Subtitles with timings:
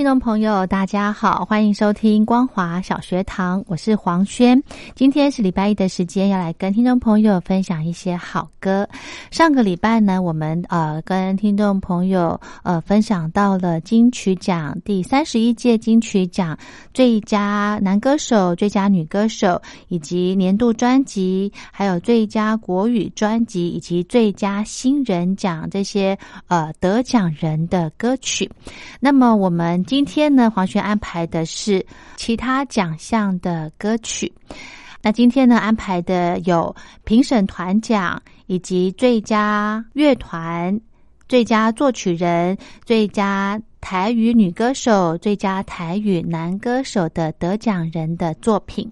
[0.00, 4.58] 听众朋友，大家好，欢迎收听光华小学堂，我是黄轩。
[4.94, 8.88] 今天是礼拜一的时间，要来跟听众朋友分享一些好歌。
[9.30, 16.56] 上个礼拜呢，我们呃跟听众朋友呃分享到了金曲奖第三十一届金曲奖
[16.94, 28.50] 最佳男歌手、最佳女歌手，以及年度专辑，还有最佳国语专辑以及最佳新人奖这些呃得奖人的歌曲。
[28.98, 29.84] 那么我们。
[29.90, 34.32] 今天呢，黄轩安排的是其他奖项的歌曲。
[35.02, 40.80] 那今天呢，安排的有评审团奖，以及最佳乐团、
[41.28, 48.88] 最佳作曲人、最佳台语女歌手、最佳台语男歌手的得奖人的作品。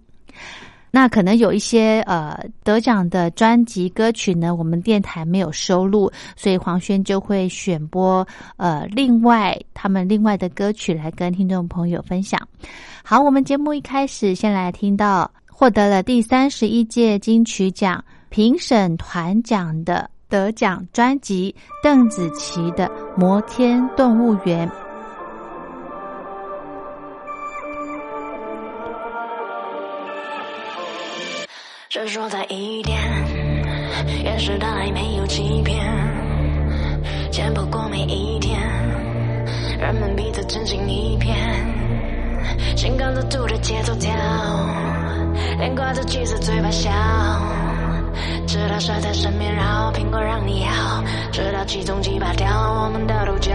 [0.90, 12.40] 那可能有一些呃得奖的专辑歌曲呢，我们电台没有收录，所以黄轩就会选播呃另外他们另外的歌曲来跟听众朋友分享。
[13.04, 24.68] 好，我们节目一开始先来听到获得了第三十一届金曲奖评审团奖的得奖专辑邓紫棋的《摩天动物园》。
[31.88, 32.98] 执着在一点，
[34.22, 35.82] 掩饰的爱没有欺骗，
[37.30, 38.60] 见不过每一天，
[39.80, 41.34] 人们彼此真心一片，
[42.76, 44.12] 心跟着兔的节奏跳，
[45.56, 46.90] 脸挂着橘子嘴巴笑，
[48.46, 52.48] 直到蛇在身边绕，苹果让你咬，直到其中几把掉
[52.84, 53.54] 我们的独角。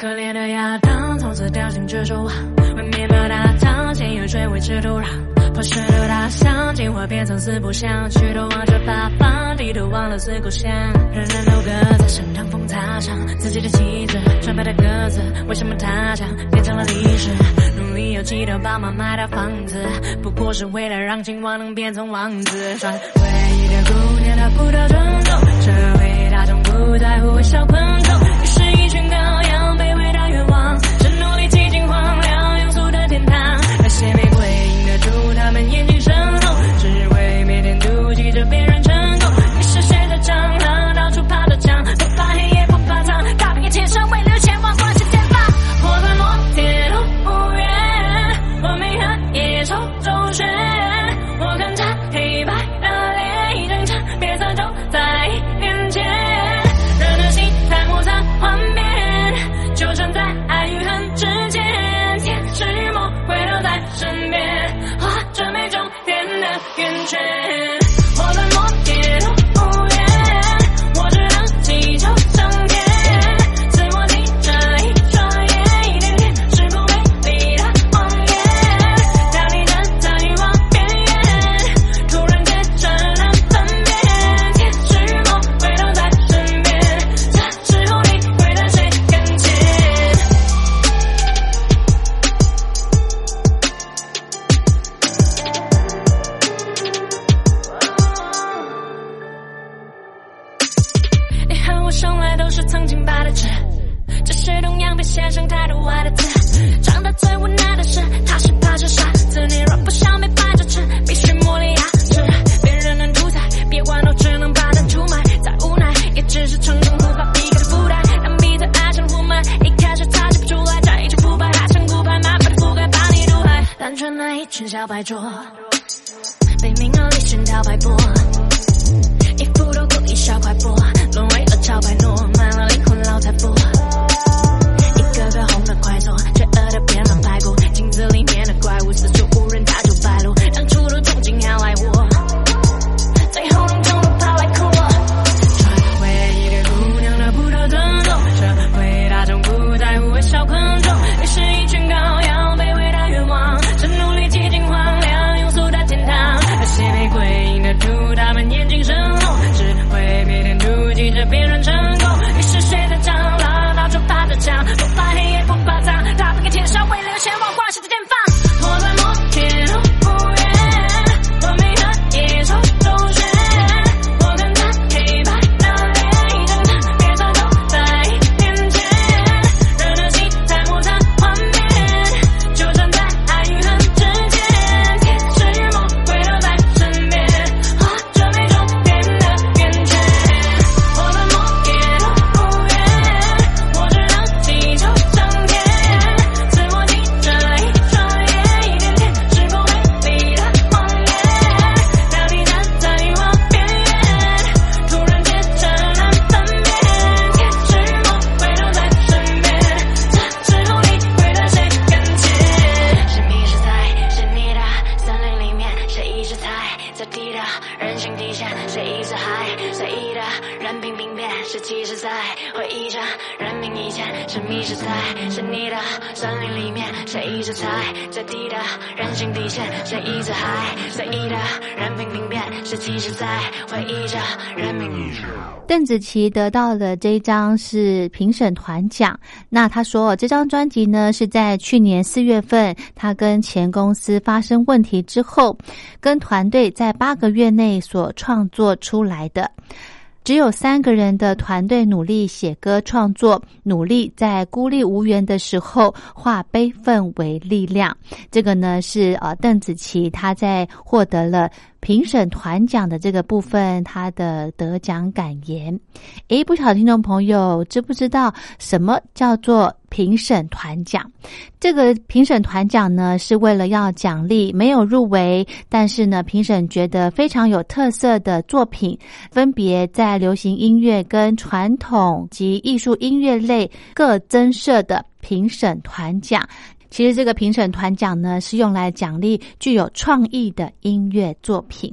[0.00, 2.34] 可怜的亚当从此掉进蜘蛛网，
[2.76, 5.06] 为面包打汤，先有水维持土壤。
[5.54, 10.70] 破石头大象，进化变成四不像，去头望着八方，低头忘了四故乡。
[11.12, 17.30] 人人都各自身长风擦伤自己的旗帜，纯白的鸽子，为什么它将变成了历史？
[17.78, 19.78] 努力有记得爸妈买的房子，
[20.22, 22.76] 不过是为了让青蛙能变成王子。
[22.78, 25.70] 穿唯一的姑娘，她不到尊重，社
[26.00, 29.43] 会大众不在乎微小昆虫，于是一群羔
[235.94, 239.16] 邓紫棋得到的这张是评审团奖。
[239.48, 245.56] 那他说，这张专辑呢是在去年四月份，他跟前公司发生问题之后，
[246.00, 249.48] 跟团队在八个月内所创作出来的。
[250.24, 257.94] 只有三个人的团队努力写歌创作，努力在孤立无援的时候化悲愤为力量。
[258.30, 261.50] 这个呢是呃邓紫棋她在获得了
[261.84, 265.78] 评审团奖的这个部分，他的得奖感言。
[266.28, 271.12] 诶，不晓得听众朋友知不知道什么叫做评审团奖？
[271.60, 278.98] 这个评审团奖呢是为了要奖励没有入围，但是呢评审觉得非常有特色的作品，
[279.30, 286.42] 分别在流行音乐跟传统及艺术音乐类各增设的评审团奖。
[286.94, 291.92] 其实这个评审团奖呢，是用来奖励具有创意的音乐作品。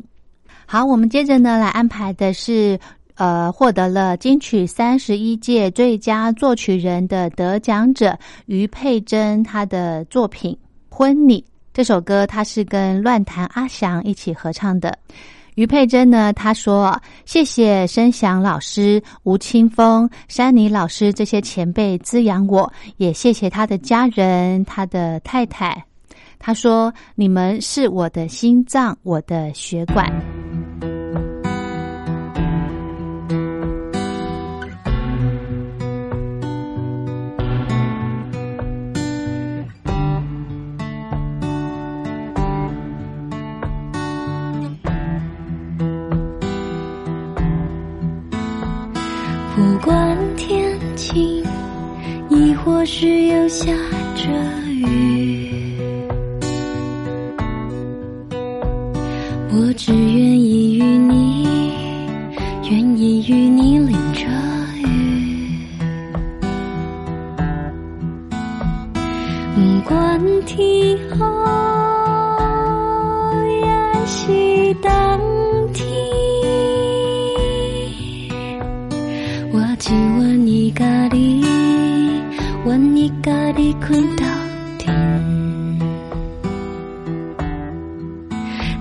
[0.68, 2.80] 好，我们接着呢来安排的是，
[3.16, 8.16] 呃，获得了金曲三十一届最佳作曲人的得奖者
[8.46, 10.56] 于佩珍，她的作品
[10.96, 11.42] 《婚礼》
[11.74, 14.96] 这首歌，他是跟乱弹阿翔一起合唱的。
[15.56, 16.32] 于佩珍呢？
[16.34, 25.86] 她说：“谢谢申祥老师、吴青峰、山妮老师这些前辈滋养我，也谢谢他的家人、他的太太。”
[26.40, 30.12] 她说：“你们是我的心脏，我的血管。”
[49.84, 51.44] 管天晴，
[52.30, 53.66] 亦或是又下
[54.16, 54.30] 着
[54.70, 55.76] 雨，
[59.52, 61.48] 我只愿意与你，
[62.70, 64.28] 愿意与你淋着
[64.78, 64.86] 雨。
[69.56, 71.26] 不管天黑，
[73.62, 73.66] 也
[74.06, 74.90] 是冬
[75.74, 76.21] 天。
[79.92, 81.44] 我只愿意甲你，
[82.66, 84.24] 愿意甲你困到
[84.78, 84.96] 天。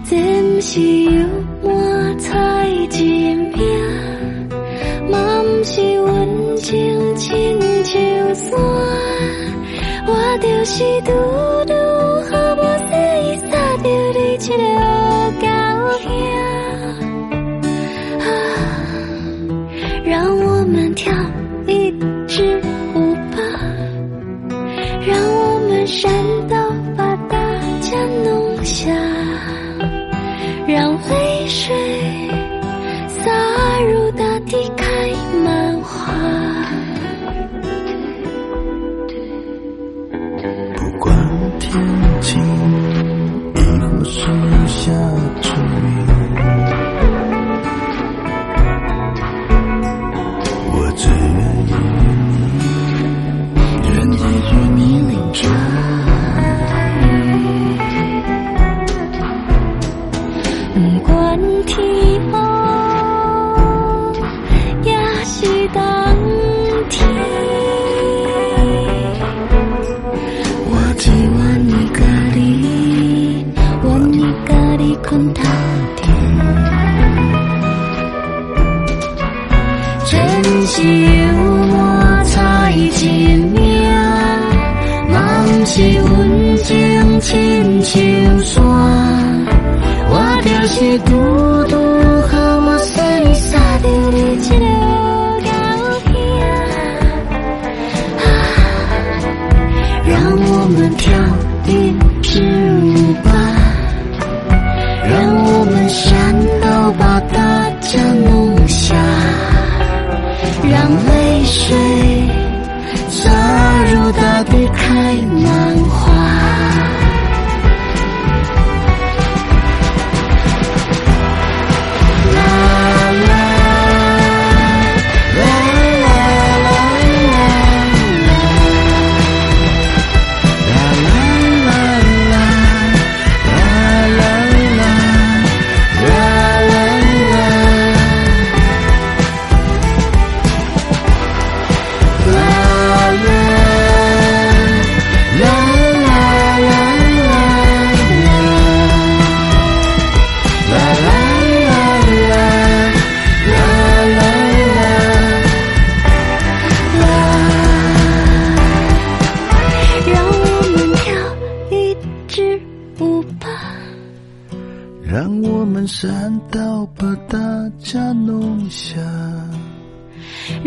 [0.04, 0.16] 这
[0.54, 1.26] 不是油
[1.64, 4.48] 满菜一命，
[5.10, 8.00] 嘛不是温情亲像
[8.36, 8.52] 山，
[10.06, 11.10] 我就是拄
[41.70, 41.80] 天
[42.20, 42.42] 晴，
[43.54, 44.18] 亦或是
[44.66, 44.82] 下
[45.40, 46.19] 着雨，
[101.64, 102.09] 跳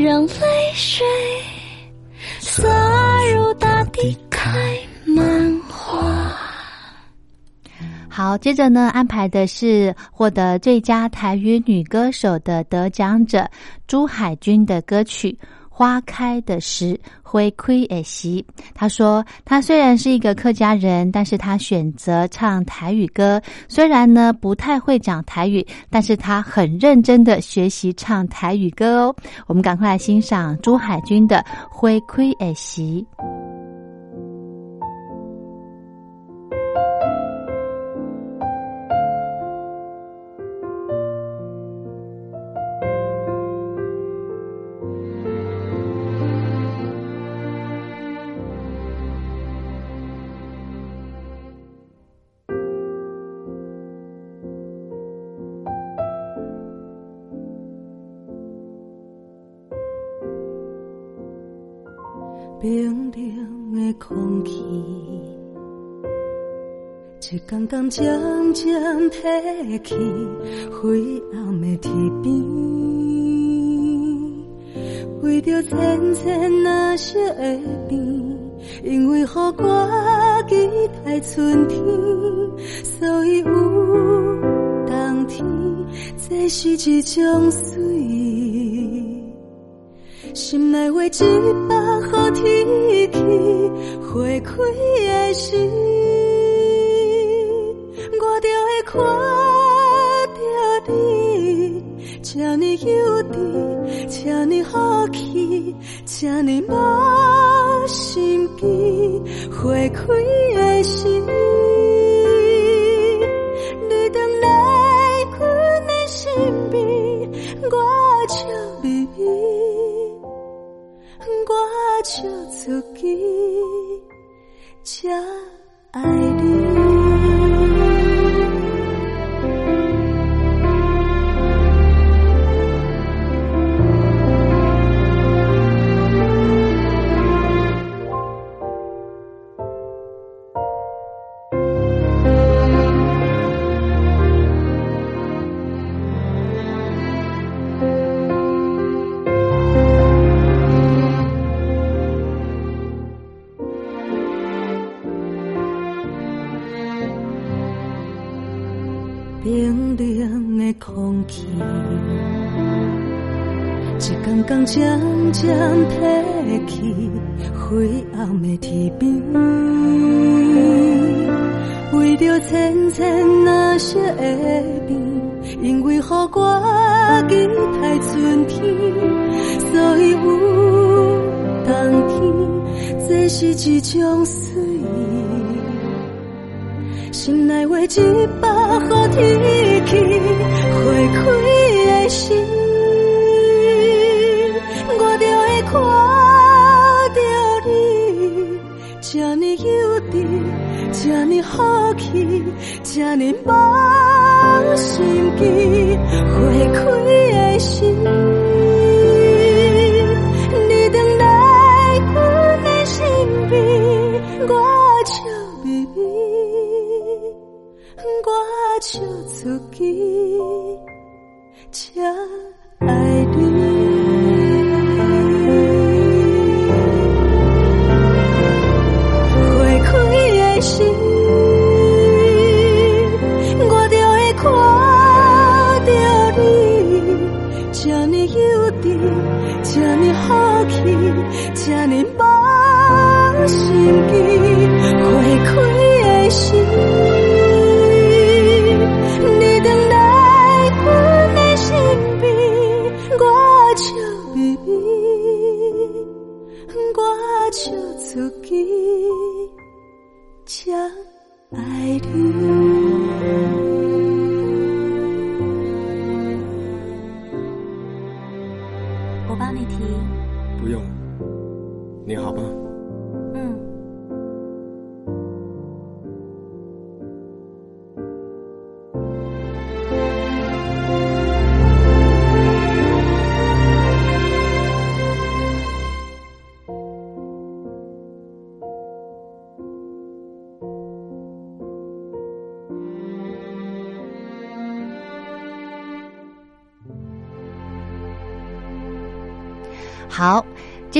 [0.03, 1.05] 让泪水
[2.41, 2.62] 洒
[3.33, 4.51] 入大地，开
[5.05, 6.29] 满花。
[8.10, 13.50] 好，接着呢，安排的是获得最佳台语女歌手的得奖者
[13.88, 15.31] 朱海军的歌曲
[15.75, 16.94] 《花开的时》。
[17.34, 23.42] 回馈诶西，他说，他虽然是一个客家人，但是他选择唱台语歌。
[23.68, 29.15] 虽然呢不太会讲台语，但是他很认真的学习唱台语歌哦。
[29.48, 31.38] 我们赶快来欣赏朱海军的
[31.72, 33.03] 《回馈诶西》。
[67.33, 68.05] 一天天渐
[68.53, 69.95] 渐褪去，
[70.69, 72.31] 灰暗的天边，
[75.23, 77.59] 为着浅浅那些的
[77.89, 77.99] 变，
[78.83, 79.25] 因为予
[79.57, 80.69] 我期
[81.03, 81.83] 待春天，
[82.83, 83.45] 所以有
[84.85, 85.43] 冬天，
[86.29, 87.73] 这是一种水。
[90.35, 91.09] 心内话一
[91.67, 91.75] 百
[92.11, 92.43] 好天
[93.11, 93.19] 气，
[94.03, 94.53] 花开
[95.07, 95.57] 的时，
[106.24, 110.32] 这呢无心机，花开
[159.43, 161.45] 冰冷的空气，
[164.00, 165.00] 一天天渐
[165.33, 166.81] 渐褪去，
[167.53, 169.13] 灰暗的天边，
[171.91, 174.21] 为着浅浅那些的
[174.88, 174.97] 变，
[175.62, 177.35] 因为予我期
[177.81, 178.63] 待春天，
[179.59, 180.17] 所以有
[181.65, 181.73] 冬
[182.07, 182.17] 天，
[183.09, 184.53] 这是一种水。
[187.12, 187.88] 心内话一
[188.41, 188.50] 百
[188.89, 189.15] 好天
[189.85, 189.91] 气，
[190.73, 190.81] 花
[191.13, 191.17] 开
[191.85, 192.33] 的时，
[194.99, 195.71] 我就会看
[197.15, 197.19] 到
[197.65, 197.69] 你，
[199.01, 199.65] 这么幼
[200.11, 200.13] 稚，
[200.91, 202.03] 这么好奇，
[202.83, 203.47] 这呢无
[204.75, 204.91] 心
[205.37, 205.41] 机，
[206.29, 206.35] 花
[206.73, 206.77] 开
[207.53, 207.71] 的时，
[218.95, 220.83] 我笑出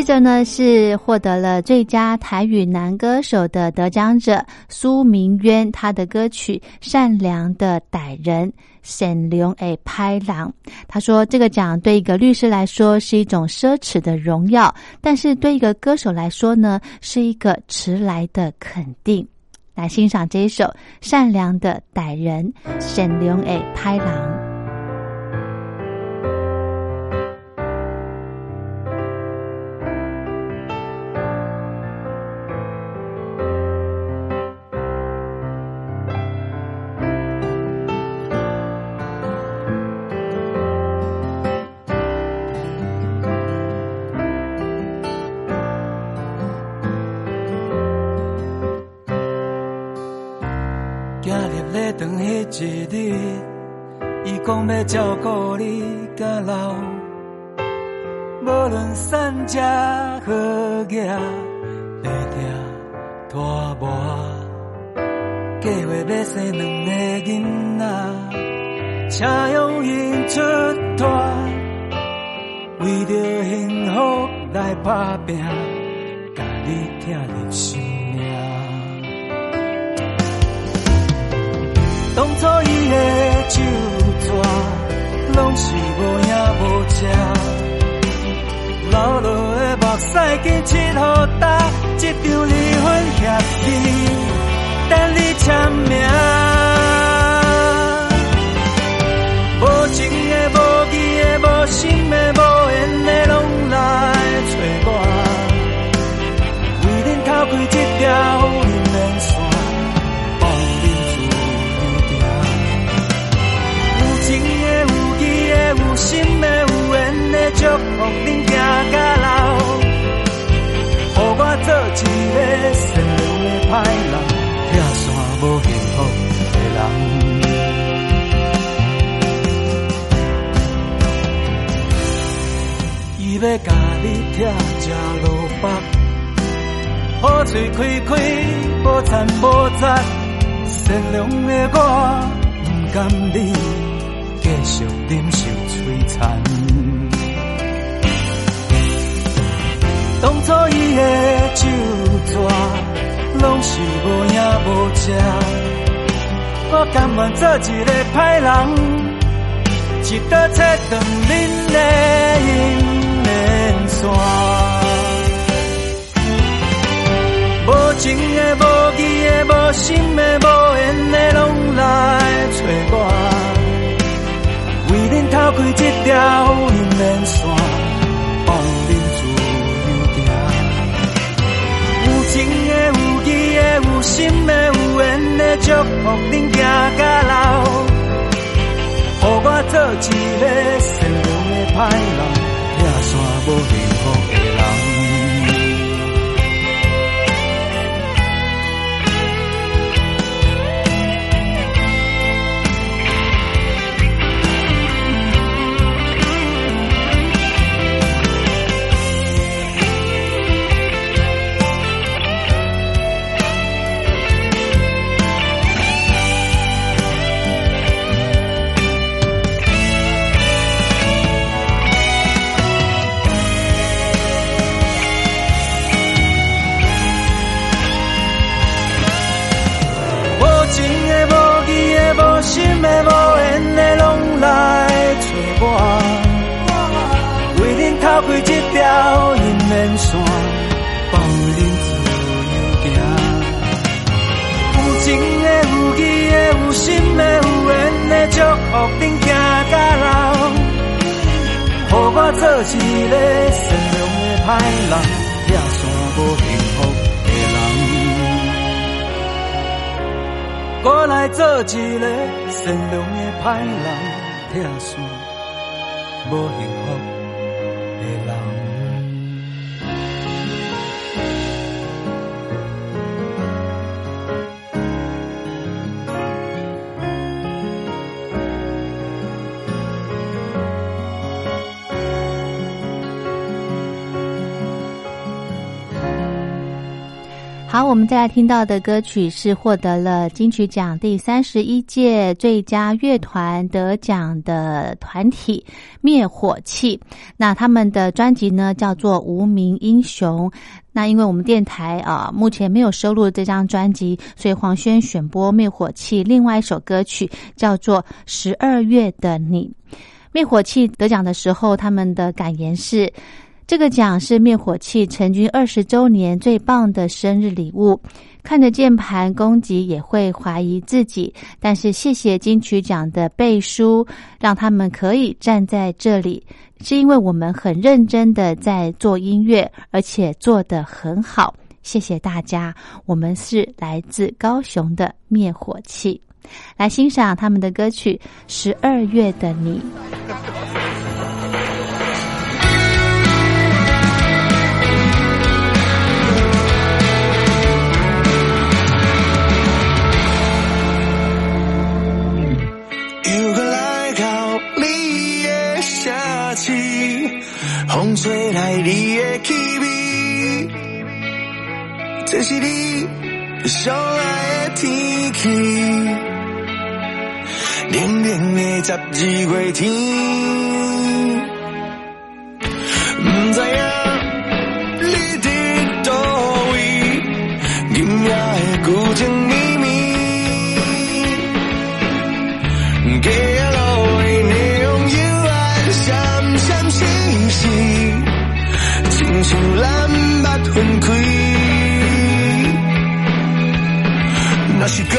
[0.03, 8.50] 接着呢是获得了最佳台语男歌手的得奖者苏明渊，他的歌曲《善良的歹人》。
[8.81, 10.51] 沈良诶拍郎，
[10.89, 19.25] 他说这个奖对一个律师来说是一种奢侈的荣耀，但是对一个歌手来说呢，是一个迟来的肯定。
[19.74, 20.66] 来欣赏这一首
[21.00, 24.43] 《善良的歹人》，沈良诶拍郎。
[52.61, 53.16] 一日，
[54.25, 55.83] 伊讲要照顾你
[56.16, 56.75] 到老，
[58.42, 60.31] 无论善食好
[60.89, 61.18] 业，
[62.03, 62.37] 会听
[63.27, 63.89] 拖磨。
[65.61, 66.92] 计划要生两个
[67.25, 67.83] 囡仔，
[69.09, 70.39] 请用因出
[70.96, 71.09] 团，
[72.81, 75.39] 为着幸福来打拼，
[76.35, 77.73] 甲你疼入心。
[85.35, 87.05] 拢是无影无食，
[88.89, 90.11] 流落的目屎
[90.43, 91.43] 紧切好打，
[91.98, 92.13] 一张
[92.48, 92.85] 离婚
[93.17, 93.22] 协
[93.72, 93.85] 议
[94.89, 96.52] 等你签名。
[122.33, 122.39] 一个
[122.74, 123.72] 善良的歹
[124.09, 124.13] 人，
[124.72, 125.05] 拆散
[125.39, 125.96] 无幸福
[126.51, 126.77] 的人。
[133.19, 133.69] 伊要甲
[134.01, 134.37] 你拆
[134.81, 134.85] 正
[135.22, 135.25] 路
[135.61, 135.63] 北，
[137.22, 138.09] 好嘴开开，
[138.83, 139.43] 无残无
[139.79, 139.83] 杂，
[140.67, 141.77] 善良的我
[142.63, 142.98] 不甘
[143.31, 143.37] 你
[144.41, 144.74] 继续
[145.07, 145.37] 忍受。
[145.74, 146.41] 摧残。
[150.22, 151.01] 当初伊的
[151.55, 151.61] 酒
[152.33, 152.50] 桌，
[153.39, 155.03] 拢是无影无食，
[156.72, 158.50] 我甘愿做一个歹人，
[160.03, 160.57] 一刀切
[160.89, 160.91] 断
[161.29, 161.31] 恁
[161.72, 161.77] 的
[162.41, 162.50] 姻
[163.25, 163.27] 缘
[163.87, 164.00] 线。
[167.65, 167.69] 无
[168.00, 168.61] 情的、无
[168.98, 171.41] 义的、无心的、无缘的，拢
[171.75, 171.81] 来
[172.51, 172.59] 找
[172.91, 172.93] 我。
[174.89, 176.09] 为恁偷开这条
[176.69, 177.39] 姻缘线，
[184.03, 186.61] 心的、有缘的，祝福恁行
[186.98, 187.31] 到老。
[189.22, 190.07] 予我做一
[190.39, 190.44] 个
[190.79, 192.20] 善良的歹人，
[192.77, 193.11] 拆散
[193.48, 193.72] 无幸
[239.83, 240.11] 条姻缘线，
[241.11, 241.85] 放恁自
[242.53, 242.87] 由行。
[244.77, 245.05] 有情
[245.43, 246.00] 的、有义
[246.31, 246.83] 的、有心
[247.17, 247.72] 的、有缘
[248.09, 249.27] 的，祝福恁行
[249.72, 250.05] 到老。
[251.89, 252.74] 予我做一
[253.09, 253.13] 个
[253.51, 254.50] 善良的歹
[254.89, 254.93] 人，
[255.48, 255.79] 拆散
[256.15, 256.75] 无幸福
[257.25, 257.55] 的人。
[260.85, 261.63] 我来做一
[262.00, 262.03] 个
[262.50, 263.85] 善良的歹人，
[264.53, 264.89] 拆散
[266.29, 266.87] 无幸福
[268.00, 268.31] 的人。
[287.74, 295.66] 好，我们再来听到的歌曲是获得了金曲奖第三十一届最佳乐团得奖的团体
[296.00, 297.00] 灭火器。
[297.36, 300.48] 那他们的专辑呢叫做《无名英雄》。
[300.92, 309.68] 那因为我们电台啊目前没有收录这张专辑，所以黄轩选播灭火器另外一首歌曲叫做《十二月的你》。
[310.31, 313.12] 灭火器得奖的时候，他们的感言是。
[313.65, 317.99] 这个奖是灭火器成军二十周年最棒的生日礼物。
[318.43, 324.05] 看着键盘攻击也会怀疑自己，但是谢谢金曲奖的背书，
[324.37, 326.45] 让他们可以站在这里，
[326.81, 331.55] 是因为我们很认真的在做音乐，而且做得很好。
[331.83, 336.19] 谢谢大家，我们是来自高雄的灭火器，
[336.75, 339.81] 来欣赏他们的歌曲《十二月的你》。
[358.24, 360.70] 吹来你的气味，
[362.25, 363.05] 这是你
[363.68, 365.50] 上爱的天气。
[367.92, 368.98] 冷冷的十二
[369.51, 369.92] 月天，
[373.20, 373.83] 不知影
[375.01, 375.05] 你
[375.42, 375.46] 伫
[376.05, 376.09] 倒
[376.72, 376.74] 位，
[377.94, 378.38] 今夜的
[378.86, 379.43] 旧情
[389.63, 391.13] 像蓝目分开，
[394.79, 395.17] 若是搁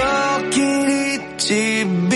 [0.51, 2.15] 见你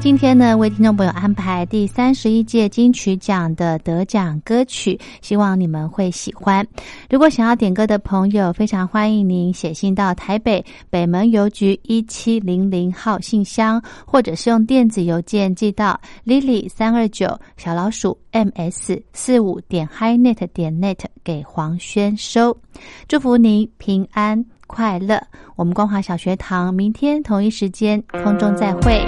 [0.00, 6.66] 今天呢为听众朋友安排第三十一届金曲奖的得奖歌曲，希望你们会喜欢。
[7.10, 22.56] 如果想要点歌的朋友，非常欢迎您写信到台北北门邮局一七零零号信箱，或者是用电子邮件寄到 lily 三二九小老鼠 ms 四五点 hi net 点 net 给黄轩收。
[23.06, 25.22] 祝福您平安快乐。
[25.56, 29.04] 我们光华小学堂明天同一时间空中再会。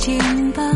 [0.00, 0.18] 肩
[0.54, 0.69] 膀